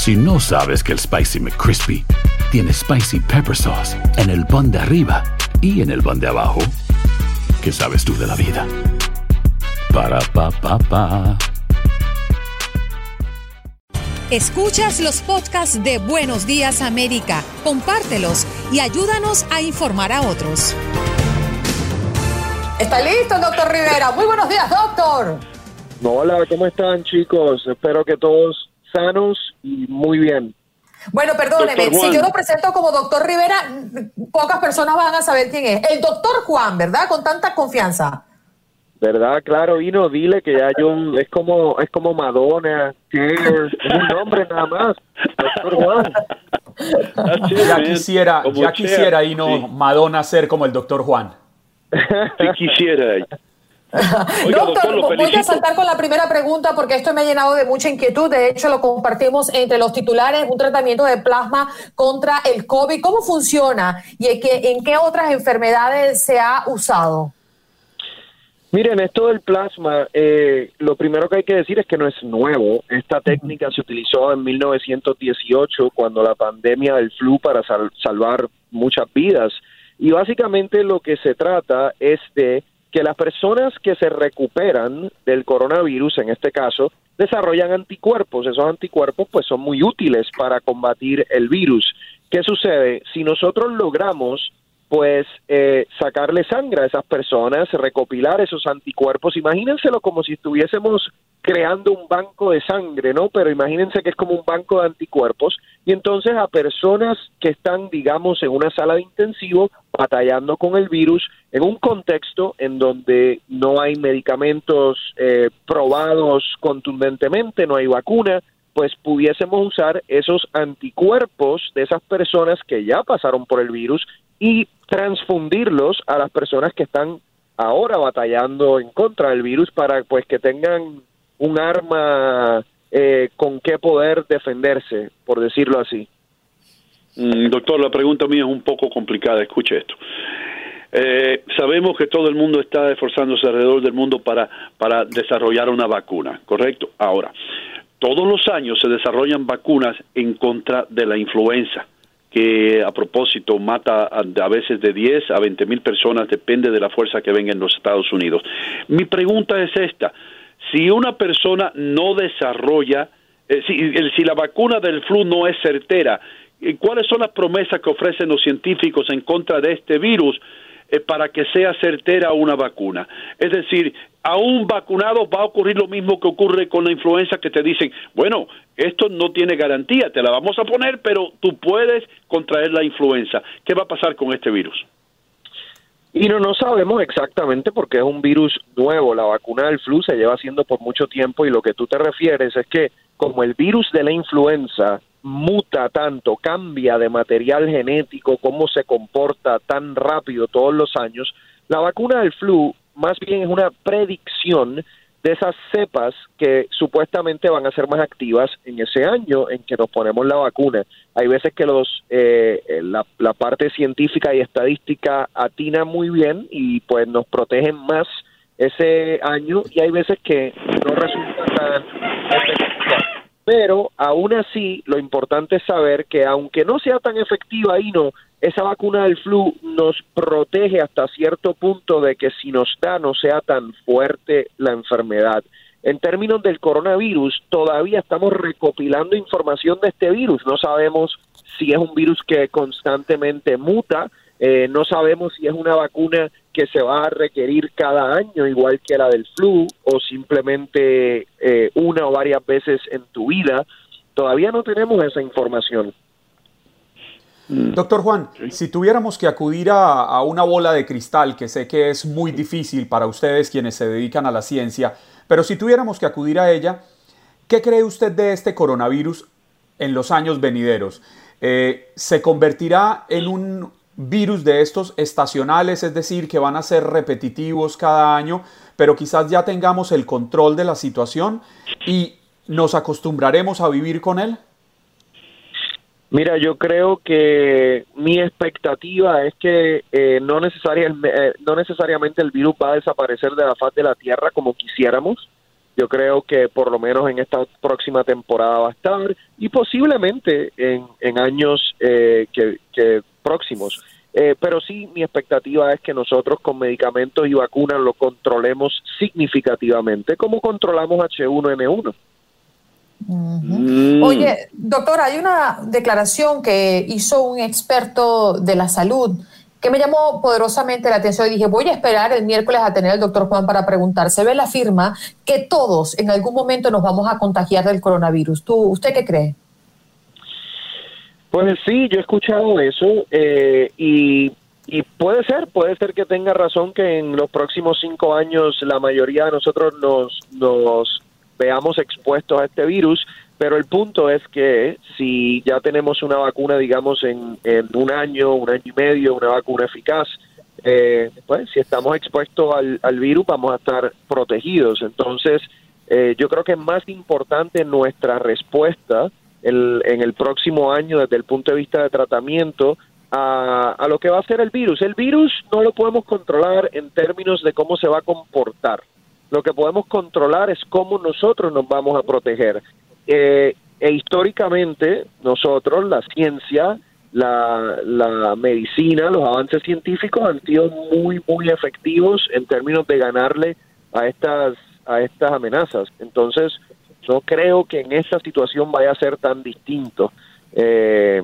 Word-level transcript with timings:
Si 0.00 0.16
no 0.16 0.40
sabes 0.40 0.82
que 0.82 0.92
el 0.92 0.98
Spicy 0.98 1.40
McCrispy 1.40 2.06
tiene 2.50 2.72
Spicy 2.72 3.20
Pepper 3.20 3.54
Sauce 3.54 3.98
en 4.16 4.30
el 4.30 4.46
pan 4.46 4.70
de 4.70 4.78
arriba 4.78 5.22
y 5.60 5.82
en 5.82 5.90
el 5.90 6.02
pan 6.02 6.18
de 6.18 6.26
abajo, 6.26 6.60
¿qué 7.62 7.70
sabes 7.70 8.02
tú 8.02 8.16
de 8.16 8.26
la 8.26 8.34
vida? 8.34 8.66
Para, 9.92 10.20
pa, 10.32 10.50
pa, 10.52 10.78
pa. 10.78 11.36
Escuchas 14.30 15.00
los 15.00 15.20
podcasts 15.20 15.84
de 15.84 15.98
Buenos 15.98 16.46
Días 16.46 16.80
América, 16.80 17.42
compártelos 17.62 18.46
y 18.72 18.80
ayúdanos 18.80 19.44
a 19.50 19.60
informar 19.60 20.12
a 20.12 20.22
otros. 20.22 20.74
Está 22.78 23.02
listo, 23.02 23.38
doctor 23.38 23.70
Rivera. 23.70 24.12
Muy 24.12 24.24
buenos 24.24 24.48
días, 24.48 24.70
doctor. 24.70 25.38
Hola, 26.02 26.46
¿cómo 26.48 26.64
están 26.64 27.04
chicos? 27.04 27.66
Espero 27.66 28.02
que 28.02 28.16
todos 28.16 28.69
sanos 28.92 29.38
y 29.62 29.86
muy 29.88 30.18
bien. 30.18 30.54
Bueno, 31.12 31.32
perdóneme, 31.36 31.90
si 31.94 32.12
yo 32.12 32.20
lo 32.20 32.28
presento 32.30 32.72
como 32.72 32.92
doctor 32.92 33.26
Rivera, 33.26 33.56
pocas 34.30 34.58
personas 34.58 34.94
van 34.96 35.14
a 35.14 35.22
saber 35.22 35.50
quién 35.50 35.64
es. 35.64 35.90
El 35.90 36.00
doctor 36.00 36.44
Juan, 36.44 36.76
¿verdad? 36.76 37.08
Con 37.08 37.24
tanta 37.24 37.54
confianza. 37.54 38.24
¿Verdad? 39.00 39.42
Claro, 39.42 39.78
Vino, 39.78 40.10
dile 40.10 40.42
que 40.42 40.58
ya 40.58 40.68
yo 40.78 40.94
es 41.18 41.28
como 41.30 41.78
es 41.80 41.88
como 41.88 42.12
Madonna, 42.12 42.94
un 43.14 44.08
nombre 44.08 44.46
nada 44.46 44.66
más. 44.66 44.96
Doctor 45.38 45.74
Juan. 45.74 46.12
Ya 47.66 47.82
quisiera, 47.82 48.42
ya 48.52 48.72
quisiera 48.72 49.24
y 49.24 49.34
no 49.34 49.68
Madonna 49.68 50.22
ser 50.22 50.46
como 50.48 50.66
el 50.66 50.72
doctor 50.72 51.02
Juan. 51.02 51.32
Si 52.38 52.52
quisiera. 52.58 53.26
doctor, 54.50 54.66
doctor, 54.66 54.94
lo 54.94 55.08
voy 55.16 55.34
a 55.34 55.42
saltar 55.42 55.74
con 55.74 55.84
la 55.84 55.96
primera 55.96 56.28
pregunta 56.28 56.74
porque 56.74 56.94
esto 56.94 57.12
me 57.12 57.22
ha 57.22 57.24
llenado 57.24 57.54
de 57.54 57.64
mucha 57.64 57.88
inquietud. 57.88 58.30
De 58.30 58.50
hecho, 58.50 58.68
lo 58.68 58.80
compartimos 58.80 59.52
entre 59.52 59.78
los 59.78 59.92
titulares, 59.92 60.46
un 60.48 60.56
tratamiento 60.58 61.04
de 61.04 61.18
plasma 61.18 61.68
contra 61.94 62.38
el 62.54 62.66
COVID. 62.66 63.00
¿Cómo 63.00 63.22
funciona 63.22 64.02
y 64.18 64.26
en 64.28 64.40
qué, 64.40 64.60
en 64.72 64.84
qué 64.84 64.96
otras 64.96 65.32
enfermedades 65.32 66.22
se 66.22 66.38
ha 66.38 66.64
usado? 66.66 67.32
Miren, 68.72 69.00
esto 69.00 69.26
del 69.26 69.40
plasma, 69.40 70.06
eh, 70.12 70.70
lo 70.78 70.94
primero 70.94 71.28
que 71.28 71.38
hay 71.38 71.42
que 71.42 71.56
decir 71.56 71.80
es 71.80 71.86
que 71.86 71.98
no 71.98 72.06
es 72.06 72.14
nuevo. 72.22 72.84
Esta 72.88 73.20
técnica 73.20 73.68
se 73.72 73.80
utilizó 73.80 74.32
en 74.32 74.44
1918 74.44 75.90
cuando 75.92 76.22
la 76.22 76.36
pandemia 76.36 76.94
del 76.94 77.10
flu 77.10 77.40
para 77.40 77.64
sal- 77.64 77.90
salvar 78.00 78.46
muchas 78.70 79.12
vidas. 79.12 79.52
Y 79.98 80.12
básicamente 80.12 80.84
lo 80.84 81.00
que 81.00 81.16
se 81.16 81.34
trata 81.34 81.92
es 81.98 82.20
de 82.36 82.62
que 82.90 83.02
las 83.02 83.16
personas 83.16 83.72
que 83.82 83.94
se 83.94 84.08
recuperan 84.08 85.10
del 85.24 85.44
coronavirus, 85.44 86.18
en 86.18 86.30
este 86.30 86.50
caso, 86.50 86.92
desarrollan 87.16 87.72
anticuerpos. 87.72 88.46
Esos 88.46 88.64
anticuerpos 88.64 89.28
pues 89.30 89.46
son 89.46 89.60
muy 89.60 89.82
útiles 89.82 90.28
para 90.36 90.60
combatir 90.60 91.26
el 91.30 91.48
virus. 91.48 91.94
¿Qué 92.30 92.42
sucede? 92.42 93.02
Si 93.12 93.24
nosotros 93.24 93.72
logramos 93.72 94.52
pues 94.90 95.24
eh, 95.46 95.86
sacarle 96.00 96.42
sangre 96.50 96.82
a 96.82 96.86
esas 96.86 97.04
personas, 97.04 97.70
recopilar 97.70 98.40
esos 98.40 98.66
anticuerpos. 98.66 99.36
Imagínenselo 99.36 100.00
como 100.00 100.24
si 100.24 100.32
estuviésemos 100.32 101.08
creando 101.40 101.92
un 101.92 102.08
banco 102.08 102.50
de 102.50 102.60
sangre, 102.62 103.14
¿no? 103.14 103.28
Pero 103.28 103.52
imagínense 103.52 104.02
que 104.02 104.10
es 104.10 104.16
como 104.16 104.32
un 104.32 104.44
banco 104.44 104.80
de 104.80 104.88
anticuerpos 104.88 105.56
y 105.84 105.92
entonces 105.92 106.32
a 106.36 106.48
personas 106.48 107.16
que 107.38 107.50
están, 107.50 107.88
digamos, 107.88 108.42
en 108.42 108.48
una 108.48 108.68
sala 108.70 108.94
de 108.94 109.02
intensivo 109.02 109.70
batallando 109.96 110.56
con 110.56 110.76
el 110.76 110.88
virus 110.88 111.24
en 111.52 111.62
un 111.62 111.76
contexto 111.76 112.56
en 112.58 112.80
donde 112.80 113.42
no 113.46 113.80
hay 113.80 113.94
medicamentos 113.94 114.98
eh, 115.16 115.50
probados 115.68 116.56
contundentemente, 116.58 117.64
no 117.64 117.76
hay 117.76 117.86
vacuna, 117.86 118.40
pues 118.74 118.92
pudiésemos 119.00 119.68
usar 119.68 120.02
esos 120.08 120.48
anticuerpos 120.52 121.70
de 121.76 121.82
esas 121.82 122.02
personas 122.02 122.58
que 122.66 122.84
ya 122.84 123.04
pasaron 123.04 123.46
por 123.46 123.60
el 123.60 123.70
virus 123.70 124.04
y 124.40 124.66
transfundirlos 124.90 126.02
a 126.06 126.18
las 126.18 126.30
personas 126.30 126.74
que 126.74 126.82
están 126.82 127.20
ahora 127.56 127.96
batallando 127.96 128.80
en 128.80 128.90
contra 128.90 129.30
del 129.30 129.42
virus 129.42 129.70
para 129.70 130.02
pues 130.02 130.26
que 130.26 130.40
tengan 130.40 131.00
un 131.38 131.60
arma 131.60 132.64
eh, 132.90 133.30
con 133.36 133.60
qué 133.60 133.78
poder 133.78 134.26
defenderse, 134.28 135.10
por 135.24 135.38
decirlo 135.38 135.78
así. 135.78 136.08
Mm, 137.16 137.50
Doctor, 137.50 137.80
la 137.80 137.90
pregunta 137.90 138.26
mía 138.26 138.40
es 138.40 138.50
un 138.50 138.62
poco 138.62 138.90
complicada. 138.90 139.40
Escuche 139.42 139.78
esto. 139.78 139.94
Eh, 140.92 141.44
sabemos 141.56 141.96
que 141.96 142.08
todo 142.08 142.28
el 142.28 142.34
mundo 142.34 142.60
está 142.60 142.90
esforzándose 142.90 143.46
alrededor 143.46 143.80
del 143.80 143.92
mundo 143.92 144.18
para, 144.18 144.50
para 144.76 145.04
desarrollar 145.04 145.68
una 145.68 145.86
vacuna, 145.86 146.40
¿correcto? 146.44 146.90
Ahora, 146.98 147.32
todos 148.00 148.26
los 148.26 148.48
años 148.52 148.80
se 148.80 148.88
desarrollan 148.88 149.46
vacunas 149.46 149.96
en 150.16 150.34
contra 150.34 150.86
de 150.90 151.06
la 151.06 151.16
influenza, 151.16 151.86
que 152.30 152.82
a 152.84 152.92
propósito 152.92 153.58
mata 153.58 154.04
a, 154.04 154.48
veces 154.48 154.80
de 154.80 154.92
10 154.92 155.30
a 155.32 155.40
20 155.40 155.66
mil 155.66 155.80
personas, 155.80 156.28
depende 156.28 156.70
de 156.70 156.78
la 156.78 156.88
fuerza 156.88 157.20
que 157.20 157.32
venga 157.32 157.52
en 157.52 157.58
los 157.58 157.74
Estados 157.74 158.12
Unidos. 158.12 158.42
Mi 158.88 159.04
pregunta 159.04 159.60
es 159.60 159.70
esta, 159.74 160.12
si 160.70 160.90
una 160.90 161.16
persona 161.16 161.72
no 161.74 162.14
desarrolla, 162.14 163.08
eh, 163.48 163.62
si, 163.66 163.92
si 164.16 164.22
la 164.22 164.34
vacuna 164.34 164.78
del 164.78 165.02
flu 165.02 165.24
no 165.24 165.48
es 165.48 165.56
certera, 165.60 166.20
eh, 166.60 166.76
¿cuáles 166.78 167.08
son 167.08 167.20
las 167.20 167.30
promesas 167.30 167.80
que 167.80 167.90
ofrecen 167.90 168.28
los 168.28 168.42
científicos 168.42 169.08
en 169.10 169.22
contra 169.22 169.60
de 169.60 169.72
este 169.72 169.98
virus 169.98 170.38
eh, 170.90 171.00
para 171.00 171.28
que 171.28 171.44
sea 171.52 171.74
certera 171.80 172.32
una 172.32 172.54
vacuna? 172.54 173.08
Es 173.38 173.50
decir, 173.50 173.94
a 174.22 174.36
un 174.36 174.66
vacunado 174.66 175.28
va 175.28 175.40
a 175.40 175.44
ocurrir 175.44 175.76
lo 175.76 175.88
mismo 175.88 176.20
que 176.20 176.28
ocurre 176.28 176.68
con 176.68 176.84
la 176.84 176.92
influenza 176.92 177.38
que 177.38 177.50
te 177.50 177.62
dicen, 177.62 177.90
bueno, 178.14 178.46
esto 178.76 179.08
no 179.08 179.32
tiene 179.32 179.56
garantía, 179.56 180.10
te 180.12 180.22
la 180.22 180.30
vamos 180.30 180.58
a 180.58 180.64
poner, 180.64 181.00
pero 181.00 181.32
tú 181.40 181.56
puedes 181.56 182.04
contraer 182.26 182.72
la 182.72 182.84
influenza. 182.84 183.42
¿Qué 183.64 183.74
va 183.74 183.82
a 183.82 183.88
pasar 183.88 184.16
con 184.16 184.32
este 184.32 184.50
virus? 184.50 184.84
Y 186.12 186.28
no, 186.28 186.40
no 186.40 186.54
sabemos 186.54 187.00
exactamente 187.02 187.70
porque 187.70 187.98
es 187.98 188.02
un 188.02 188.20
virus 188.20 188.58
nuevo. 188.76 189.14
La 189.14 189.22
vacuna 189.22 189.66
del 189.66 189.78
flu 189.78 190.02
se 190.02 190.16
lleva 190.16 190.34
haciendo 190.34 190.64
por 190.64 190.80
mucho 190.80 191.06
tiempo 191.06 191.46
y 191.46 191.50
lo 191.50 191.62
que 191.62 191.72
tú 191.72 191.86
te 191.86 191.98
refieres 191.98 192.56
es 192.56 192.66
que 192.66 192.90
como 193.16 193.42
el 193.42 193.54
virus 193.54 193.90
de 193.92 194.02
la 194.02 194.10
influenza 194.10 195.00
muta 195.22 195.88
tanto, 195.88 196.36
cambia 196.36 196.98
de 196.98 197.08
material 197.08 197.68
genético, 197.68 198.38
cómo 198.38 198.68
se 198.68 198.84
comporta 198.84 199.58
tan 199.58 199.94
rápido 199.94 200.46
todos 200.48 200.74
los 200.74 200.96
años, 200.96 201.34
la 201.68 201.78
vacuna 201.78 202.20
del 202.20 202.32
flu 202.32 202.74
más 202.94 203.18
bien 203.20 203.42
es 203.42 203.48
una 203.48 203.70
predicción 203.70 204.84
de 205.22 205.32
esas 205.32 205.54
cepas 205.72 206.14
que 206.38 206.66
supuestamente 206.70 207.50
van 207.50 207.66
a 207.66 207.70
ser 207.70 207.86
más 207.88 208.00
activas 208.00 208.50
en 208.64 208.80
ese 208.80 209.04
año 209.04 209.50
en 209.50 209.62
que 209.64 209.76
nos 209.76 209.90
ponemos 209.90 210.26
la 210.26 210.36
vacuna. 210.36 210.84
Hay 211.14 211.26
veces 211.26 211.52
que 211.54 211.66
los 211.66 212.04
eh, 212.08 212.80
la, 212.82 213.04
la, 213.18 213.34
parte 213.34 213.70
científica 213.70 214.34
y 214.34 214.40
estadística 214.40 215.28
atina 215.34 215.84
muy 215.84 216.08
bien 216.10 216.46
y 216.50 216.80
pues 216.80 217.06
nos 217.06 217.26
protegen 217.26 217.76
más 217.76 218.08
ese 218.56 219.20
año 219.22 219.62
y 219.70 219.80
hay 219.80 219.90
veces 219.90 220.18
que 220.22 220.54
no 220.86 220.94
resulta 220.94 221.44
tan. 221.54 222.69
Pero 223.44 223.90
aún 223.96 224.34
así, 224.34 224.82
lo 224.86 224.98
importante 224.98 225.56
es 225.56 225.62
saber 225.64 226.06
que 226.06 226.24
aunque 226.24 226.64
no 226.64 226.78
sea 226.78 226.98
tan 226.98 227.16
efectiva 227.16 227.80
y 227.80 227.90
no, 227.90 228.12
esa 228.40 228.62
vacuna 228.62 229.04
del 229.04 229.18
flu 229.18 229.54
nos 229.62 229.96
protege 230.14 230.80
hasta 230.80 231.08
cierto 231.08 231.54
punto 231.54 232.00
de 232.00 232.16
que 232.16 232.30
si 232.30 232.52
nos 232.52 232.74
da 232.80 232.98
no 232.98 233.12
sea 233.14 233.40
tan 233.40 233.72
fuerte 233.84 234.48
la 234.56 234.72
enfermedad. 234.72 235.44
En 235.82 235.98
términos 235.98 236.42
del 236.42 236.60
coronavirus, 236.60 237.42
todavía 237.48 238.00
estamos 238.00 238.32
recopilando 238.32 239.16
información 239.16 239.78
de 239.80 239.88
este 239.88 240.10
virus. 240.10 240.44
No 240.46 240.58
sabemos 240.58 241.18
si 241.58 241.72
es 241.72 241.78
un 241.78 241.94
virus 241.94 242.20
que 242.26 242.48
constantemente 242.48 243.56
muta, 243.56 244.10
eh, 244.42 244.68
no 244.68 244.86
sabemos 244.86 245.34
si 245.34 245.46
es 245.46 245.52
una 245.52 245.76
vacuna 245.76 246.32
que 246.50 246.66
se 246.66 246.80
va 246.80 247.04
a 247.04 247.10
requerir 247.10 247.72
cada 247.74 248.14
año, 248.14 248.46
igual 248.46 248.80
que 248.80 248.96
la 248.96 249.08
del 249.10 249.26
flu, 249.36 249.66
o 249.84 250.00
simplemente 250.00 251.26
eh, 251.38 251.70
una 251.74 252.06
o 252.06 252.10
varias 252.10 252.44
veces 252.46 252.80
en 252.90 253.02
tu 253.12 253.28
vida. 253.28 253.66
Todavía 254.14 254.50
no 254.50 254.62
tenemos 254.62 255.04
esa 255.04 255.20
información. 255.20 255.92
Mm. 257.48 257.74
Doctor 257.74 258.00
Juan, 258.00 258.30
si 258.50 258.68
tuviéramos 258.68 259.18
que 259.18 259.26
acudir 259.26 259.68
a, 259.70 260.22
una 260.22 260.42
bola 260.42 260.72
de 260.72 260.86
cristal, 260.86 261.36
que 261.36 261.46
sé 261.46 261.68
que 261.68 261.90
es 261.90 262.06
muy 262.06 262.32
difícil 262.32 262.88
para 262.88 263.06
ustedes 263.06 263.50
quienes 263.50 263.74
se 263.74 263.88
dedican 263.88 264.24
a 264.24 264.30
la 264.30 264.40
ciencia, 264.40 264.94
pero 265.28 265.42
si 265.42 265.56
tuviéramos 265.56 265.98
que 265.98 266.06
acudir 266.06 266.40
a 266.40 266.50
ella, 266.50 266.80
¿qué 267.46 267.60
cree 267.60 267.84
usted 267.84 268.12
de 268.12 268.32
este 268.32 268.54
coronavirus 268.54 269.26
en 269.78 269.92
los 269.92 270.10
años 270.10 270.40
venideros? 270.40 271.02
Eh, 271.42 271.92
¿Se 271.94 272.22
convertirá 272.22 273.04
en 273.10 273.26
un 273.26 273.79
virus 273.96 274.44
de 274.44 274.62
estos 274.62 274.94
estacionales, 274.96 275.82
es 275.82 275.94
decir, 275.94 276.28
que 276.28 276.38
van 276.38 276.56
a 276.56 276.62
ser 276.62 276.84
repetitivos 276.84 277.76
cada 277.76 278.16
año, 278.16 278.42
pero 278.76 278.96
quizás 278.96 279.30
ya 279.30 279.44
tengamos 279.44 279.92
el 279.92 280.06
control 280.06 280.56
de 280.56 280.64
la 280.64 280.74
situación 280.74 281.42
y 281.86 282.14
nos 282.46 282.74
acostumbraremos 282.74 283.60
a 283.60 283.68
vivir 283.68 284.00
con 284.00 284.18
él? 284.18 284.36
Mira, 286.10 286.36
yo 286.38 286.58
creo 286.58 287.00
que 287.04 287.84
mi 287.94 288.20
expectativa 288.20 289.24
es 289.24 289.34
que 289.36 289.84
eh, 289.92 290.18
no, 290.20 290.40
eh, 290.44 291.34
no 291.46 291.56
necesariamente 291.56 292.20
el 292.20 292.32
virus 292.32 292.54
va 292.60 292.72
a 292.72 292.74
desaparecer 292.74 293.32
de 293.32 293.44
la 293.44 293.54
faz 293.54 293.72
de 293.74 293.84
la 293.84 293.94
Tierra 293.94 294.32
como 294.32 294.54
quisiéramos. 294.54 295.28
Yo 295.76 295.88
creo 295.88 296.22
que 296.22 296.48
por 296.48 296.70
lo 296.70 296.78
menos 296.78 297.08
en 297.08 297.18
esta 297.18 297.44
próxima 297.60 298.04
temporada 298.04 298.58
va 298.58 298.68
a 298.68 298.72
estar 298.72 299.16
y 299.38 299.48
posiblemente 299.48 300.52
en, 300.56 300.86
en 301.00 301.18
años 301.18 301.74
eh, 301.80 302.26
que, 302.32 303.02
próximos. 303.22 303.82
pero 304.12 304.60
sí, 304.60 304.88
mi 304.94 305.02
expectativa 305.02 305.72
es 305.72 305.80
que 305.80 305.94
nosotros 305.94 306.40
con 306.40 306.58
medicamentos 306.58 307.26
y 307.26 307.34
vacunas 307.34 307.78
lo 307.78 307.92
controlemos 307.92 308.82
significativamente, 308.98 310.16
como 310.16 310.40
controlamos 310.40 310.98
H1N1. 310.98 311.94
Mm. 313.06 314.02
Oye, 314.02 314.48
doctor, 314.52 315.00
hay 315.00 315.18
una 315.18 315.60
declaración 315.66 316.42
que 316.42 316.84
hizo 316.88 317.22
un 317.22 317.38
experto 317.38 318.34
de 318.34 318.56
la 318.56 318.68
salud 318.68 319.18
que 319.60 319.70
me 319.70 319.78
llamó 319.78 320.20
poderosamente 320.22 320.88
la 320.88 320.96
atención 320.96 321.26
y 321.26 321.30
dije, 321.30 321.46
voy 321.46 321.68
a 321.68 321.72
esperar 321.72 322.12
el 322.12 322.24
miércoles 322.24 322.60
a 322.64 322.72
tener 322.72 322.92
al 322.92 323.00
doctor 323.00 323.28
Juan 323.28 323.46
para 323.46 323.66
preguntar. 323.66 324.10
Se 324.10 324.24
ve 324.24 324.34
la 324.34 324.46
firma 324.46 324.96
que 325.24 325.40
todos 325.40 325.98
en 325.98 326.10
algún 326.10 326.34
momento 326.34 326.70
nos 326.70 326.82
vamos 326.82 327.06
a 327.10 327.18
contagiar 327.18 327.64
del 327.64 327.80
coronavirus. 327.80 328.42
¿Tú, 328.42 328.54
¿Usted 328.54 328.94
qué 328.94 329.04
cree? 329.04 329.34
Pues 331.30 331.58
sí, 331.64 331.88
yo 331.90 331.98
he 331.98 332.00
escuchado 332.00 332.58
eso 332.58 333.06
eh, 333.10 333.70
y, 333.76 334.32
y 334.66 334.82
puede 334.82 335.22
ser, 335.24 335.46
puede 335.48 335.76
ser 335.76 335.94
que 335.94 336.06
tenga 336.06 336.32
razón 336.32 336.72
que 336.72 336.98
en 336.98 337.14
los 337.14 337.30
próximos 337.30 337.78
cinco 337.80 338.14
años 338.14 338.58
la 338.62 338.80
mayoría 338.80 339.26
de 339.26 339.32
nosotros 339.32 339.74
nos, 339.80 340.20
nos 340.32 341.00
veamos 341.38 341.78
expuestos 341.78 342.40
a 342.40 342.46
este 342.46 342.66
virus, 342.66 343.06
pero 343.40 343.56
el 343.56 343.64
punto 343.64 344.10
es 344.10 344.22
que 344.28 344.76
si 344.98 345.42
ya 345.46 345.60
tenemos 345.60 346.02
una 346.02 346.18
vacuna, 346.18 346.58
digamos, 346.58 347.02
en, 347.04 347.38
un 347.72 347.90
año, 347.90 348.34
un 348.34 348.50
año 348.50 348.60
y 348.66 348.72
medio, 348.72 349.14
una 349.14 349.28
vacuna 349.28 349.64
eficaz, 349.64 350.06
eh, 350.62 351.10
pues 351.26 351.48
si 351.48 351.58
estamos 351.58 351.96
expuestos 351.96 352.54
al, 352.82 353.00
virus 353.00 353.24
vamos 353.24 353.52
a 353.52 353.56
estar 353.56 353.94
protegidos. 354.06 354.82
Entonces, 354.82 355.40
eh, 355.86 356.14
yo 356.18 356.28
creo 356.28 356.44
que 356.44 356.52
es 356.52 356.58
más 356.58 356.86
importante 356.86 357.64
nuestra 357.64 358.18
respuesta 358.18 359.10
en 359.40 360.02
el 360.02 360.12
próximo 360.12 360.70
año 360.70 360.98
desde 360.98 361.16
el 361.16 361.24
punto 361.24 361.52
de 361.52 361.60
vista 361.60 361.82
de 361.82 361.88
tratamiento 361.88 362.76
a, 363.10 363.72
a, 363.72 363.88
lo 363.88 363.98
que 363.98 364.10
va 364.10 364.18
a 364.18 364.22
ser 364.24 364.42
el 364.42 364.50
virus. 364.50 364.82
El 364.82 364.92
virus 364.92 365.32
no 365.50 365.62
lo 365.62 365.72
podemos 365.72 366.04
controlar 366.04 366.68
en 366.74 366.90
términos 366.90 367.42
de 367.42 367.54
cómo 367.54 367.78
se 367.78 367.88
va 367.88 368.00
a 368.00 368.02
comportar. 368.02 368.82
Lo 369.30 369.42
que 369.42 369.54
podemos 369.54 369.86
controlar 369.86 370.50
es 370.50 370.58
cómo 370.68 370.98
nosotros 370.98 371.50
nos 371.50 371.66
vamos 371.66 371.96
a 371.96 372.02
proteger. 372.02 372.62
Eh, 373.06 373.54
e 373.80 373.92
históricamente 373.92 375.06
nosotros, 375.22 375.88
la 375.88 376.02
ciencia, 376.14 376.78
la, 377.12 378.34
medicina, 378.36 379.10
los 379.10 379.26
avances 379.26 379.62
científicos 379.62 380.22
han 380.22 380.40
sido 380.42 380.68
muy, 380.68 381.20
muy 381.26 381.48
efectivos 381.48 382.28
en 382.32 382.46
términos 382.46 382.86
de 382.86 382.98
ganarle 382.98 383.56
a 383.92 384.06
estas, 384.06 384.56
a 384.84 385.00
estas 385.00 385.32
amenazas. 385.32 385.88
Entonces, 385.98 386.52
no 387.08 387.20
creo 387.22 387.64
que 387.64 387.80
en 387.80 387.92
esta 387.92 388.20
situación 388.20 388.70
vaya 388.70 388.92
a 388.92 388.94
ser 388.94 389.16
tan 389.16 389.42
distinto. 389.42 390.12
Eh, 390.52 391.22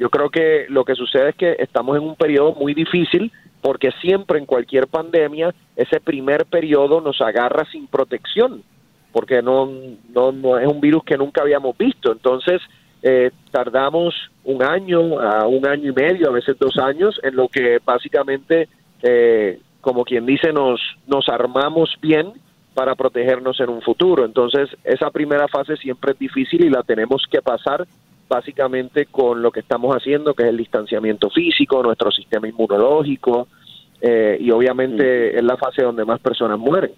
yo 0.00 0.08
creo 0.08 0.30
que 0.30 0.66
lo 0.68 0.84
que 0.84 0.94
sucede 0.94 1.30
es 1.30 1.34
que 1.36 1.56
estamos 1.58 1.96
en 1.96 2.04
un 2.04 2.16
periodo 2.16 2.54
muy 2.54 2.72
difícil 2.72 3.30
porque 3.60 3.90
siempre 4.00 4.38
en 4.38 4.46
cualquier 4.46 4.86
pandemia 4.86 5.54
ese 5.74 6.00
primer 6.00 6.46
periodo 6.46 7.00
nos 7.00 7.20
agarra 7.20 7.64
sin 7.70 7.86
protección, 7.86 8.62
porque 9.16 9.40
no, 9.40 9.66
no, 10.12 10.58
es 10.58 10.66
un 10.66 10.78
virus 10.78 11.02
que 11.02 11.16
nunca 11.16 11.40
habíamos 11.40 11.74
visto. 11.78 12.12
Entonces, 12.12 12.60
eh, 13.02 13.30
tardamos 13.50 14.14
un 14.44 14.62
año 14.62 15.18
a 15.18 15.46
un 15.46 15.66
año 15.66 15.90
y 15.90 15.94
medio, 15.94 16.28
a 16.28 16.32
veces 16.32 16.58
dos 16.58 16.76
años, 16.76 17.18
en 17.22 17.34
lo 17.34 17.48
que 17.48 17.78
básicamente, 17.82 18.68
eh, 19.02 19.58
como 19.80 20.04
quien 20.04 20.26
dice, 20.26 20.52
nos, 20.52 20.82
nos 21.06 21.30
armamos 21.30 21.96
bien 22.02 22.30
para 22.74 22.94
protegernos 22.94 23.58
en 23.60 23.70
un 23.70 23.80
futuro. 23.80 24.26
Entonces, 24.26 24.68
esa 24.84 25.10
primera 25.10 25.48
fase 25.48 25.78
siempre 25.78 26.12
es 26.12 26.18
difícil 26.18 26.66
y 26.66 26.68
la 26.68 26.82
tenemos 26.82 27.24
que 27.30 27.40
pasar 27.40 27.86
básicamente 28.28 29.06
con 29.06 29.40
lo 29.40 29.50
que 29.50 29.60
estamos 29.60 29.96
haciendo, 29.96 30.34
que 30.34 30.42
es 30.42 30.50
el 30.50 30.58
distanciamiento 30.58 31.30
físico, 31.30 31.82
nuestro 31.82 32.10
sistema 32.10 32.48
inmunológico, 32.48 33.48
eh, 33.98 34.36
y 34.38 34.50
obviamente 34.50 35.38
es 35.38 35.42
la 35.42 35.56
fase 35.56 35.80
donde 35.80 36.04
más 36.04 36.20
personas 36.20 36.58
mueren. 36.58 36.92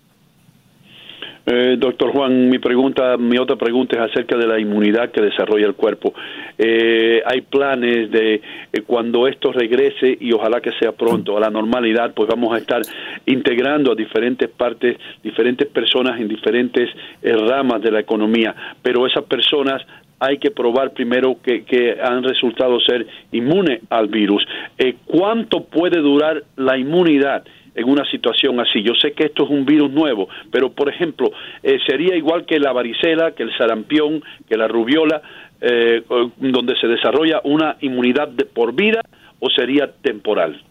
Eh, 1.50 1.76
doctor 1.78 2.12
Juan, 2.12 2.50
mi 2.50 2.59
pregunta, 2.59 3.17
mi 3.17 3.38
otra 3.38 3.57
pregunta 3.57 3.97
es 3.97 4.11
acerca 4.11 4.37
de 4.37 4.47
la 4.47 4.61
inmunidad 4.61 5.11
que 5.11 5.23
desarrolla 5.23 5.67
el 5.67 5.75
cuerpo. 5.75 6.12
Eh, 6.59 7.23
hay 7.25 7.40
planes 7.40 8.11
de 8.11 8.35
eh, 8.35 8.83
cuando 8.87 9.26
esto 9.26 9.50
regrese 9.50 10.14
y 10.21 10.31
ojalá 10.33 10.61
que 10.61 10.73
sea 10.73 10.93
pronto 10.93 11.38
a 11.38 11.40
la 11.40 11.49
normalidad, 11.49 12.12
pues 12.12 12.28
vamos 12.28 12.55
a 12.55 12.59
estar 12.59 12.83
integrando 13.25 13.93
a 13.93 13.95
diferentes 13.95 14.50
partes, 14.50 14.99
diferentes 15.23 15.67
personas 15.69 16.21
en 16.21 16.28
diferentes 16.28 16.90
ramas 17.23 17.81
de 17.81 17.93
la 17.93 18.00
economía, 18.00 18.55
pero 18.83 19.07
esas 19.07 19.25
personas 19.25 19.81
hay 20.21 20.38
que 20.38 20.50
probar 20.50 20.93
primero 20.93 21.37
que, 21.43 21.64
que 21.64 21.97
han 22.00 22.23
resultado 22.23 22.81
ser 22.81 23.07
inmunes 23.33 23.81
al 23.90 24.09
virus. 24.09 24.45
Eh, 24.76 24.97
¿Cuánto 25.05 25.64
puede 25.64 26.00
durar 26.00 26.43
la 26.57 26.76
inmunidad? 26.76 27.45
En 27.79 27.89
una 27.89 28.05
situación 28.11 28.61
así. 28.61 28.83
Yo 28.83 28.95
sé 28.95 29.13
que 29.13 29.25
esto 29.25 29.45
es 29.45 29.51
un 29.51 29.65
virus 29.65 29.91
nuevo, 29.91 30.29
pero 30.51 30.71
por 30.71 30.89
ejemplo, 30.89 31.31
eh, 31.63 31.79
sería 31.87 32.17
igual 32.17 32.45
que 32.45 32.59
la 32.59 32.73
varicela, 32.73 33.33
que 33.33 33.45
el 33.45 33.57
sarampión, 33.57 34.23
que 34.49 34.57
la 34.57 34.69
rubiola, 34.69 35.23
eh, 35.61 36.03
donde 36.37 36.77
se 36.81 36.87
desarrolla 36.87 37.41
una 37.45 37.77
inmunidad 37.81 38.29
de 38.29 38.45
por 38.45 38.75
vida 38.75 39.01
o 39.41 39.49
sería 39.51 39.91
temporal. 40.03 40.63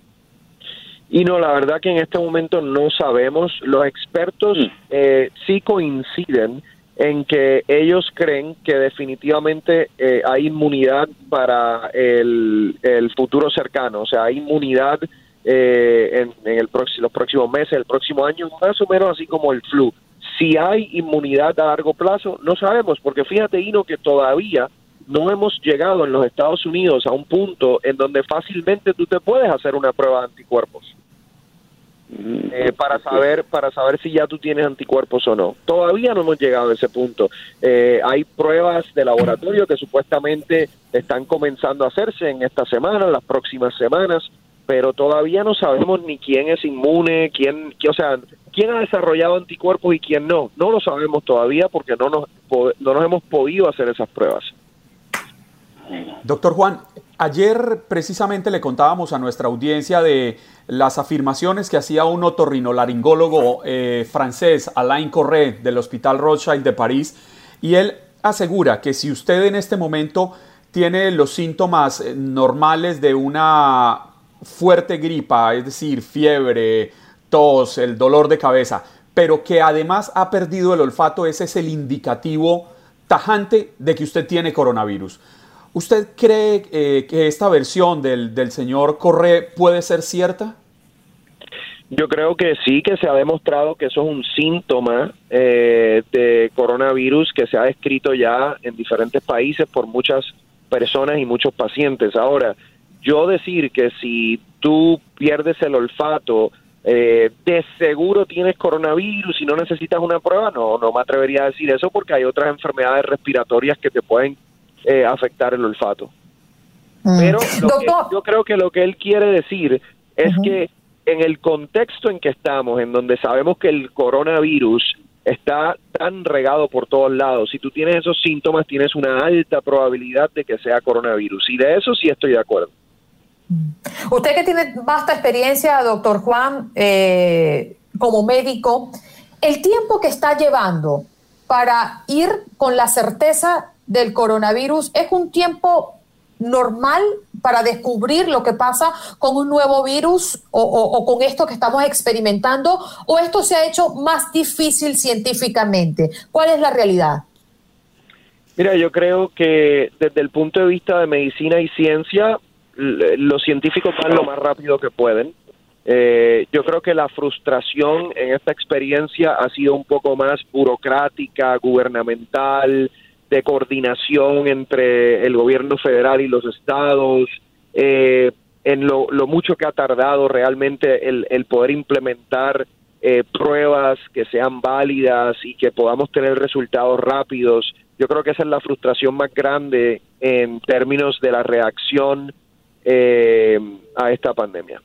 Y 1.10 1.24
no, 1.24 1.40
la 1.40 1.54
verdad 1.54 1.80
que 1.80 1.90
en 1.90 1.98
este 1.98 2.20
momento 2.20 2.62
no 2.62 2.90
sabemos. 2.90 3.54
Los 3.62 3.86
expertos 3.86 4.58
mm. 4.58 4.98
sí 5.46 5.62
coinciden 5.62 6.62
en 6.98 7.26
que 7.26 7.64
ellos 7.68 8.10
creen 8.14 8.56
que 8.64 8.76
definitivamente 8.76 9.90
eh, 9.98 10.22
hay 10.26 10.48
inmunidad 10.48 11.08
para 11.30 11.90
el, 11.94 12.76
futuro 13.16 13.50
cercano, 13.50 14.02
o 14.02 14.06
sea, 14.06 14.26
hay 14.26 14.40
inmunidad 14.40 15.00
eh, 15.50 16.27
en, 16.44 16.58
el 16.58 16.70
los 16.98 17.12
próximos 17.12 17.50
meses, 17.50 17.72
el 17.72 17.86
próximo 17.86 18.25
año, 18.25 18.50
más 18.62 18.82
o 18.82 18.86
menos 18.86 19.12
así 19.12 19.25
como 19.25 19.54
el 19.54 19.62
flu. 19.62 19.94
Si 20.38 20.58
hay 20.58 20.89
inmunidad 20.92 21.58
a 21.58 21.68
largo 21.68 21.94
plazo, 21.94 22.38
no 22.44 22.58
sabemos, 22.58 23.00
porque 23.01 23.24
fíjate, 23.24 23.62
Ino, 23.62 23.86
que 23.86 23.96
todavía 23.98 24.68
no 25.08 25.32
hemos 25.32 25.58
llegado 25.63 26.04
en 26.04 26.12
los 26.12 26.25
Estados 26.25 26.66
Unidos 26.66 27.08
a 27.08 27.13
un 27.13 27.24
punto 27.24 27.80
en 27.84 27.96
donde 27.96 28.24
fácilmente 28.24 28.94
tú 28.94 29.06
te 29.06 29.22
puedes 29.22 29.50
hacer 29.50 29.74
una 29.74 29.94
prueba 29.94 30.20
de 30.20 30.25
anticuerpos. 30.25 30.94
eh, 32.10 32.72
para 32.72 33.00
saber 33.00 33.44
para 33.44 33.70
saber 33.72 34.00
si 34.01 34.12
ya 34.12 34.27
tú 34.27 34.38
tienes 34.38 34.66
anticuerpos 34.66 35.25
o 35.30 35.36
no. 35.36 35.56
Todavía 35.66 36.13
no 36.13 36.22
hemos 36.22 36.39
llegado 36.39 36.72
a 36.72 36.74
ese 36.74 36.89
punto. 36.89 37.30
Eh, 37.62 38.01
hay 38.04 38.25
pruebas 38.25 38.86
de 38.94 39.06
laboratorio 39.06 39.66
que 39.66 39.77
supuestamente 39.77 40.70
están 40.92 41.24
comenzando 41.24 41.86
a 41.86 41.88
hacerse 41.88 42.30
en 42.30 42.44
esta 42.44 42.66
semana, 42.66 43.06
en 43.06 43.13
las 43.13 43.24
próximas 43.24 43.75
semanas, 43.77 44.30
pero 44.67 44.91
todavía 44.91 45.45
no 45.45 45.55
sabemos 45.55 46.01
ni 46.03 46.19
quién 46.19 46.50
es 46.50 46.63
inmune, 46.65 47.31
quién, 47.33 47.74
o 47.89 47.93
sea, 47.93 48.19
quién 48.51 48.69
ha 48.69 48.81
desarrollado 48.81 49.38
anticuerpos 49.38 49.95
y 49.95 50.00
quién 50.00 50.27
no. 50.27 50.51
No 50.57 50.69
lo 50.69 50.81
sabemos 50.81 51.24
todavía 51.24 51.69
porque 51.71 51.95
no 51.95 52.09
nos, 52.09 52.25
no 52.79 52.93
nos 52.93 53.03
hemos 53.03 53.24
podido 53.24 53.69
hacer 53.69 53.88
esas 53.88 54.09
pruebas. 54.09 54.43
Doctor 56.24 56.53
Juan, 56.53 56.81
ayer 57.17 57.83
precisamente 57.88 58.51
le 58.51 58.59
contábamos 58.59 59.13
a 59.13 59.19
nuestra 59.19 59.47
audiencia 59.47 60.01
de 60.01 60.38
las 60.67 60.97
afirmaciones 60.97 61.69
que 61.69 61.77
hacía 61.77 62.03
un 62.03 62.25
otorrinolaringólogo 62.25 63.62
eh, 63.63 64.05
francés, 64.12 64.69
Alain 64.75 65.09
Corré, 65.09 65.53
del 65.53 65.77
Hospital 65.77 66.17
Rothschild 66.17 66.63
de 66.63 66.74
París, 66.74 67.15
y 67.62 67.75
él 67.75 67.95
asegura 68.21 68.81
que 68.81 68.93
si 68.93 69.09
usted 69.09 69.45
en 69.45 69.55
este 69.55 69.77
momento 69.77 70.33
tiene 70.71 71.09
los 71.12 71.33
síntomas 71.33 72.01
eh, 72.01 72.13
normales 72.13 73.00
de 73.00 73.15
una 73.15 74.07
fuerte 74.44 74.98
gripa, 74.98 75.53
es 75.56 75.65
decir, 75.65 76.01
fiebre, 76.01 76.91
tos, 77.29 77.77
el 77.77 77.98
dolor 77.98 78.27
de 78.27 78.38
cabeza, 78.38 78.84
pero 79.13 79.44
que 79.44 79.62
además 79.62 80.12
ha 80.15 80.29
perdido 80.29 80.74
el 80.74 80.82
olfato, 80.82 81.25
ese 81.25 81.46
es 81.46 81.56
el 81.56 81.67
indicativo 81.67 82.67
tajante 83.08 83.74
de 83.77 83.96
que 83.96 84.03
usted 84.03 84.27
tiene 84.27 84.53
coronavirus. 84.53 85.20
¿Usted 85.74 86.10
cree 86.15 86.63
eh, 86.72 87.06
que 87.10 87.27
esta 87.27 87.50
versión 87.50 88.01
del, 88.01 88.34
del 88.34 88.51
señor 88.51 88.98
Corre 88.98 89.44
puede 89.56 89.82
ser 89.82 90.01
cierta? 90.01 90.56
Yo 91.89 92.10
creo 92.10 92.36
que 92.36 92.56
sí, 92.65 92.82
que 92.82 92.98
se 92.98 93.08
ha 93.08 93.13
demostrado 93.13 93.75
que 93.75 93.86
eso 93.86 94.01
es 94.01 94.10
un 94.10 94.24
síntoma 94.24 95.13
eh, 95.29 96.03
de 96.12 96.51
coronavirus 96.53 97.32
que 97.34 97.48
se 97.48 97.58
ha 97.58 97.63
descrito 97.63 98.13
ya 98.13 98.58
en 98.62 98.75
diferentes 98.75 99.24
países 99.24 99.67
por 99.70 99.88
muchas 99.88 100.25
personas 100.70 101.17
y 101.17 101.25
muchos 101.25 101.53
pacientes. 101.53 102.15
Ahora, 102.17 102.56
yo 103.01 103.27
decir 103.27 103.72
que 103.72 103.92
si 104.01 104.39
tú 104.60 105.00
pierdes 105.16 105.62
el 105.62 105.75
olfato, 105.75 106.51
eh, 106.84 107.32
de 107.46 107.66
seguro 107.77 108.25
tienes 108.25 108.58
coronavirus 108.58 109.42
y 109.42 109.46
no 109.46 109.56
necesitas 109.56 110.00
una 110.00 110.20
prueba, 110.20 110.51
no, 110.51 110.77
no 110.77 110.92
me 110.92 111.01
atrevería 111.01 111.44
a 111.44 111.48
decir 111.48 111.70
eso 111.72 111.89
porque 111.89 112.13
hay 112.13 112.24
otras 112.24 112.50
enfermedades 112.50 113.04
respiratorias 113.06 113.77
que 113.77 113.89
te 113.89 114.01
pueden 114.01 114.38
eh, 114.86 115.06
afectar 115.06 115.54
el 115.54 115.66
olfato. 115.66 116.10
Mm. 117.04 117.20
Pero 117.20 117.39
yo 118.12 118.22
creo 118.22 118.44
que 118.44 118.56
lo 118.56 118.72
que 118.72 118.84
él 118.84 118.96
quiere 118.98 119.27
decir 119.27 119.82
es 120.16 120.34
que 120.44 120.70
en 121.06 121.22
el 121.22 121.39
contexto 121.39 122.10
en 122.10 122.20
que 122.20 122.30
estamos, 122.30 122.80
en 122.82 122.92
donde 122.92 123.18
sabemos 123.18 123.58
que 123.58 123.70
el 123.70 123.92
coronavirus 123.92 124.84
está 125.24 125.75
tan 125.92 126.24
regado 126.24 126.70
por 126.70 126.88
todos 126.88 127.12
lados, 127.12 127.50
si 127.50 127.60
tú 127.60 127.70
tienes 127.70 127.98
esos 127.98 128.22
síntomas, 128.22 128.66
tienes 128.66 128.96
una 128.96 129.20
alta 129.20 129.62
probabilidad 129.62 130.30
de 130.34 130.46
que 130.46 130.58
sea 130.58 130.80
coronavirus. 130.82 131.50
Y 131.50 131.58
de 131.58 131.75
eso 131.75 131.94
sí 131.96 132.08
estoy 132.08 132.32
de 132.32 132.39
acuerdo. 132.39 132.70
Mm. 133.50 133.70
Usted 134.12 134.36
que 134.36 134.44
tiene 134.44 134.74
vasta 134.84 135.13
experiencia, 135.13 135.82
doctor 135.84 136.22
Juan, 136.22 136.72
eh, 136.75 137.77
como 137.98 138.24
médico, 138.24 138.92
el 139.42 139.62
tiempo 139.62 140.00
que 140.00 140.08
está 140.08 140.38
llevando 140.38 141.06
para 141.48 142.04
ir 142.08 142.30
con 142.58 142.75
la 142.75 142.88
certeza 142.88 143.72
del 143.86 144.13
coronavirus 144.13 144.92
es 144.94 145.08
un 145.12 145.32
tiempo 145.32 145.94
normal 146.39 147.01
para 147.42 147.63
descubrir 147.63 148.27
lo 148.27 148.44
que 148.44 148.54
pasa 148.54 148.92
con 149.18 149.36
un 149.38 149.50
nuevo 149.50 149.84
virus 149.84 150.44
o, 150.51 151.06
con 151.06 151.22
esto 151.22 151.46
que 151.46 151.54
estamos 151.54 151.84
experimentando 151.84 152.80
o 153.06 153.18
esto 153.20 153.44
se 153.44 153.56
ha 153.56 153.66
hecho 153.66 153.89
más 153.96 154.32
difícil 154.32 154.98
científicamente? 154.98 156.10
¿Cuál 156.32 156.50
es 156.50 156.60
la 156.60 156.72
realidad? 156.72 157.24
Mira, 158.56 158.75
yo 158.75 158.92
creo 158.92 159.30
que 159.36 159.92
desde 160.00 160.20
el 160.22 160.30
punto 160.32 160.60
de 160.60 160.68
vista 160.68 161.00
de 161.00 161.08
medicina 161.08 161.62
y 161.62 161.70
ciencia, 161.70 162.39
los 162.77 163.41
científicos 163.43 163.93
van 164.01 164.15
lo 164.15 164.24
más 164.24 164.38
rápido 164.38 164.77
que 164.77 164.91
pueden. 164.91 165.34
Eh, 165.89 166.48
yo 166.51 166.63
creo 166.63 166.81
que 166.81 166.93
la 166.93 167.07
frustración 167.07 168.12
en 168.15 168.34
esta 168.34 168.51
experiencia 168.51 169.34
ha 169.34 169.50
sido 169.50 169.74
un 169.74 169.86
poco 169.86 170.15
más 170.15 170.41
burocrática, 170.51 171.55
gubernamental, 171.57 172.91
de 173.29 173.43
coordinación 173.43 174.48
entre 174.48 175.25
el 175.25 175.36
gobierno 175.36 175.77
federal 175.77 176.22
y 176.22 176.27
los 176.27 176.46
estados, 176.46 177.29
eh, 177.74 178.31
en 178.63 178.86
lo, 178.86 179.07
mucho 179.27 179.55
que 179.55 179.65
ha 179.65 179.72
tardado 179.72 180.27
realmente 180.27 181.07
el, 181.07 181.46
poder 181.46 181.72
implementar 181.72 182.67
eh, 183.01 183.24
pruebas 183.31 183.98
que 184.13 184.25
sean 184.25 184.60
válidas 184.60 185.38
y 185.43 185.55
que 185.55 185.72
podamos 185.72 186.12
tener 186.12 186.38
resultados 186.38 187.00
rápidos. 187.00 187.74
Yo 187.98 188.07
creo 188.07 188.24
que 188.24 188.31
esa 188.31 188.43
es 188.43 188.50
la 188.50 188.60
frustración 188.60 189.15
más 189.15 189.34
grande 189.34 190.01
en 190.19 190.60
términos 190.60 191.17
de 191.22 191.31
la 191.31 191.43
reacción 191.43 192.34
eh, 192.89 193.60
a 193.96 194.12
esta 194.12 194.34
pandemia. 194.34 194.82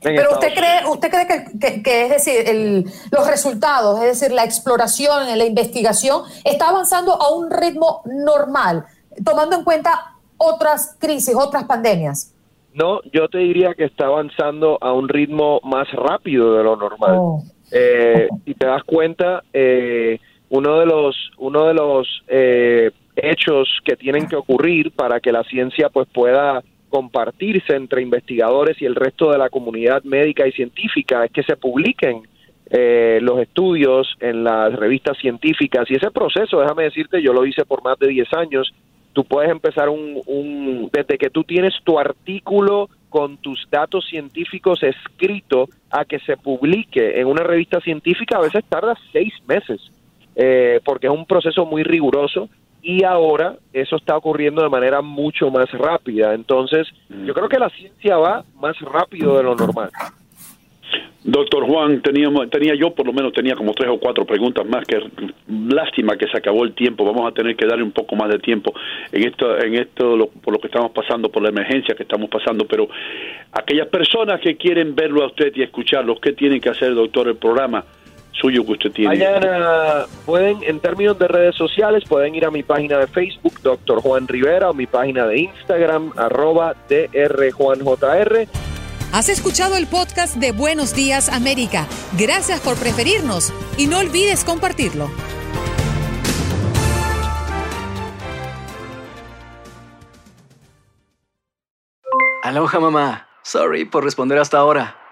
Pero 0.00 0.32
usted 0.32 0.54
cree, 0.54 0.86
usted 0.88 1.10
cree 1.10 1.82
que, 1.82 2.02
es 2.04 2.10
decir, 2.10 2.84
los 3.10 3.26
resultados, 3.26 4.00
es 4.00 4.20
decir, 4.20 4.34
la 4.34 4.44
exploración, 4.44 5.26
la 5.36 5.44
investigación, 5.44 6.22
está 6.44 6.68
avanzando 6.68 7.20
a 7.20 7.32
un 7.32 7.50
ritmo 7.50 8.02
normal, 8.06 8.84
tomando 9.24 9.56
en 9.56 9.64
cuenta 9.64 10.14
otras 10.38 10.96
crisis, 11.00 11.34
otras 11.36 11.64
pandemias. 11.64 12.34
No, 12.74 13.00
yo 13.12 13.28
te 13.28 13.38
diría 13.38 13.74
que 13.74 13.84
está 13.84 14.06
avanzando 14.06 14.78
a 14.80 14.92
un 14.92 15.08
ritmo 15.08 15.60
más 15.62 15.90
rápido 15.92 16.56
de 16.56 16.64
lo 16.64 16.76
normal. 16.76 17.16
Oh. 17.18 17.42
Eh, 17.70 18.28
si 18.44 18.54
te 18.54 18.66
das 18.66 18.82
cuenta, 18.84 19.42
eh, 19.52 20.18
uno 20.48 20.78
de 20.78 20.86
los, 20.86 21.16
uno 21.38 21.66
de 21.66 21.74
los 21.74 22.22
eh, 22.28 22.90
hechos 23.16 23.68
que 23.84 23.96
tienen 23.96 24.26
que 24.26 24.36
ocurrir 24.36 24.90
para 24.92 25.20
que 25.20 25.32
la 25.32 25.44
ciencia 25.44 25.88
pues 25.90 26.08
pueda 26.12 26.62
compartirse 26.92 27.74
entre 27.74 28.02
investigadores 28.02 28.76
y 28.82 28.84
el 28.84 28.94
resto 28.94 29.32
de 29.32 29.38
la 29.38 29.48
comunidad 29.48 30.02
médica 30.04 30.46
y 30.46 30.52
científica 30.52 31.24
es 31.24 31.32
que 31.32 31.42
se 31.42 31.56
publiquen 31.56 32.20
eh, 32.68 33.18
los 33.22 33.40
estudios 33.40 34.14
en 34.20 34.44
las 34.44 34.74
revistas 34.74 35.16
científicas. 35.16 35.90
Y 35.90 35.94
ese 35.94 36.10
proceso, 36.10 36.60
déjame 36.60 36.84
decirte, 36.84 37.22
yo 37.22 37.32
lo 37.32 37.46
hice 37.46 37.64
por 37.64 37.82
más 37.82 37.98
de 37.98 38.08
10 38.08 38.28
años, 38.34 38.74
tú 39.14 39.24
puedes 39.24 39.50
empezar 39.50 39.88
un, 39.88 40.20
un 40.26 40.90
desde 40.92 41.16
que 41.16 41.30
tú 41.30 41.44
tienes 41.44 41.72
tu 41.82 41.98
artículo 41.98 42.90
con 43.08 43.38
tus 43.38 43.66
datos 43.70 44.04
científicos 44.06 44.82
escrito 44.82 45.70
a 45.90 46.04
que 46.04 46.18
se 46.18 46.36
publique 46.36 47.18
en 47.18 47.26
una 47.26 47.42
revista 47.42 47.80
científica, 47.80 48.36
a 48.36 48.42
veces 48.42 48.64
tarda 48.68 48.98
seis 49.12 49.32
meses, 49.48 49.80
eh, 50.36 50.78
porque 50.84 51.06
es 51.06 51.12
un 51.12 51.24
proceso 51.24 51.64
muy 51.64 51.84
riguroso 51.84 52.50
y 52.82 53.04
ahora 53.04 53.56
eso 53.72 53.96
está 53.96 54.16
ocurriendo 54.16 54.62
de 54.62 54.68
manera 54.68 55.00
mucho 55.00 55.50
más 55.50 55.70
rápida. 55.70 56.34
Entonces, 56.34 56.88
yo 57.24 57.32
creo 57.32 57.48
que 57.48 57.58
la 57.58 57.70
ciencia 57.70 58.16
va 58.16 58.44
más 58.60 58.78
rápido 58.80 59.36
de 59.36 59.44
lo 59.44 59.54
normal. 59.54 59.90
Doctor 61.24 61.64
Juan, 61.64 62.02
teníamos, 62.02 62.50
tenía 62.50 62.74
yo 62.74 62.92
por 62.92 63.06
lo 63.06 63.12
menos 63.12 63.32
tenía 63.32 63.54
como 63.54 63.72
tres 63.74 63.88
o 63.90 64.00
cuatro 64.00 64.24
preguntas 64.24 64.66
más, 64.66 64.84
que 64.84 65.00
lástima 65.46 66.16
que 66.16 66.26
se 66.26 66.36
acabó 66.36 66.64
el 66.64 66.74
tiempo, 66.74 67.04
vamos 67.04 67.30
a 67.30 67.32
tener 67.32 67.54
que 67.54 67.64
darle 67.64 67.84
un 67.84 67.92
poco 67.92 68.16
más 68.16 68.28
de 68.28 68.40
tiempo 68.40 68.74
en 69.12 69.28
esto, 69.28 69.56
en 69.56 69.74
esto 69.74 70.30
por 70.42 70.54
lo 70.54 70.58
que 70.58 70.66
estamos 70.66 70.90
pasando, 70.90 71.28
por 71.28 71.44
la 71.44 71.50
emergencia 71.50 71.94
que 71.94 72.02
estamos 72.02 72.28
pasando, 72.28 72.66
pero 72.66 72.88
aquellas 73.52 73.86
personas 73.86 74.40
que 74.40 74.56
quieren 74.56 74.96
verlo 74.96 75.22
a 75.22 75.28
usted 75.28 75.52
y 75.54 75.62
escucharlo, 75.62 76.16
¿qué 76.16 76.32
tienen 76.32 76.60
que 76.60 76.70
hacer, 76.70 76.92
doctor, 76.92 77.28
el 77.28 77.36
programa? 77.36 77.84
Suyo 78.32 78.64
que 78.64 78.72
usted 78.72 78.92
tiene. 78.92 79.16
Mañana 79.16 80.06
pueden, 80.26 80.62
en 80.62 80.80
términos 80.80 81.18
de 81.18 81.28
redes 81.28 81.54
sociales, 81.54 82.04
pueden 82.08 82.34
ir 82.34 82.44
a 82.44 82.50
mi 82.50 82.62
página 82.62 82.98
de 82.98 83.06
Facebook, 83.06 83.60
Doctor 83.62 84.00
Juan 84.00 84.26
Rivera, 84.26 84.70
o 84.70 84.74
mi 84.74 84.86
página 84.86 85.26
de 85.26 85.40
Instagram, 85.40 86.12
arroba 86.16 86.74
drjuanjr. 86.88 88.48
Has 89.12 89.28
escuchado 89.28 89.76
el 89.76 89.86
podcast 89.86 90.36
de 90.36 90.52
Buenos 90.52 90.94
Días 90.94 91.28
América. 91.28 91.86
Gracias 92.18 92.60
por 92.60 92.76
preferirnos 92.76 93.52
y 93.76 93.86
no 93.86 93.98
olvides 93.98 94.42
compartirlo. 94.42 95.10
Aloha 102.42 102.80
mamá. 102.80 103.28
Sorry 103.42 103.84
por 103.84 104.02
responder 104.02 104.38
hasta 104.38 104.58
ahora. 104.58 105.01